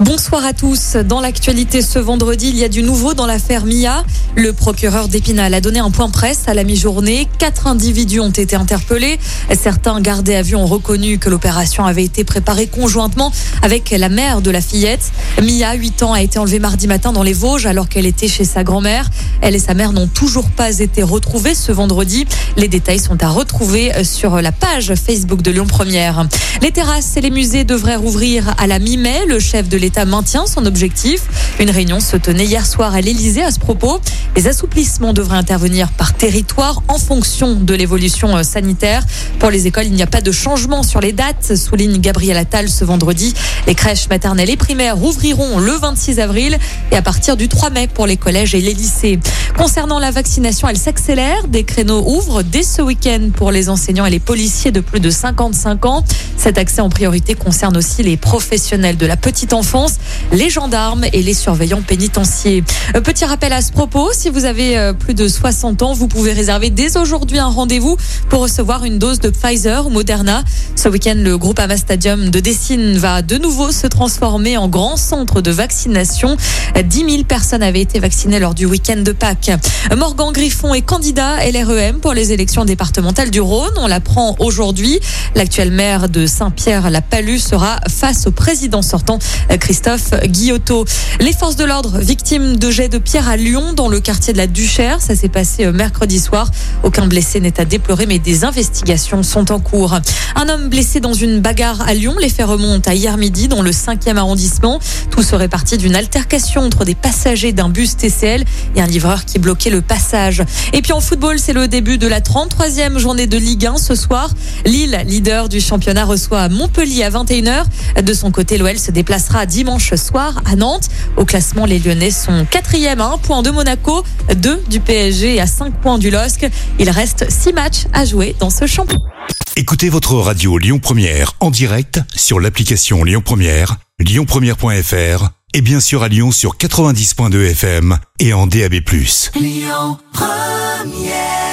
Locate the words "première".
25.66-26.28, 130.78-131.32, 133.24-133.78, 140.12-141.47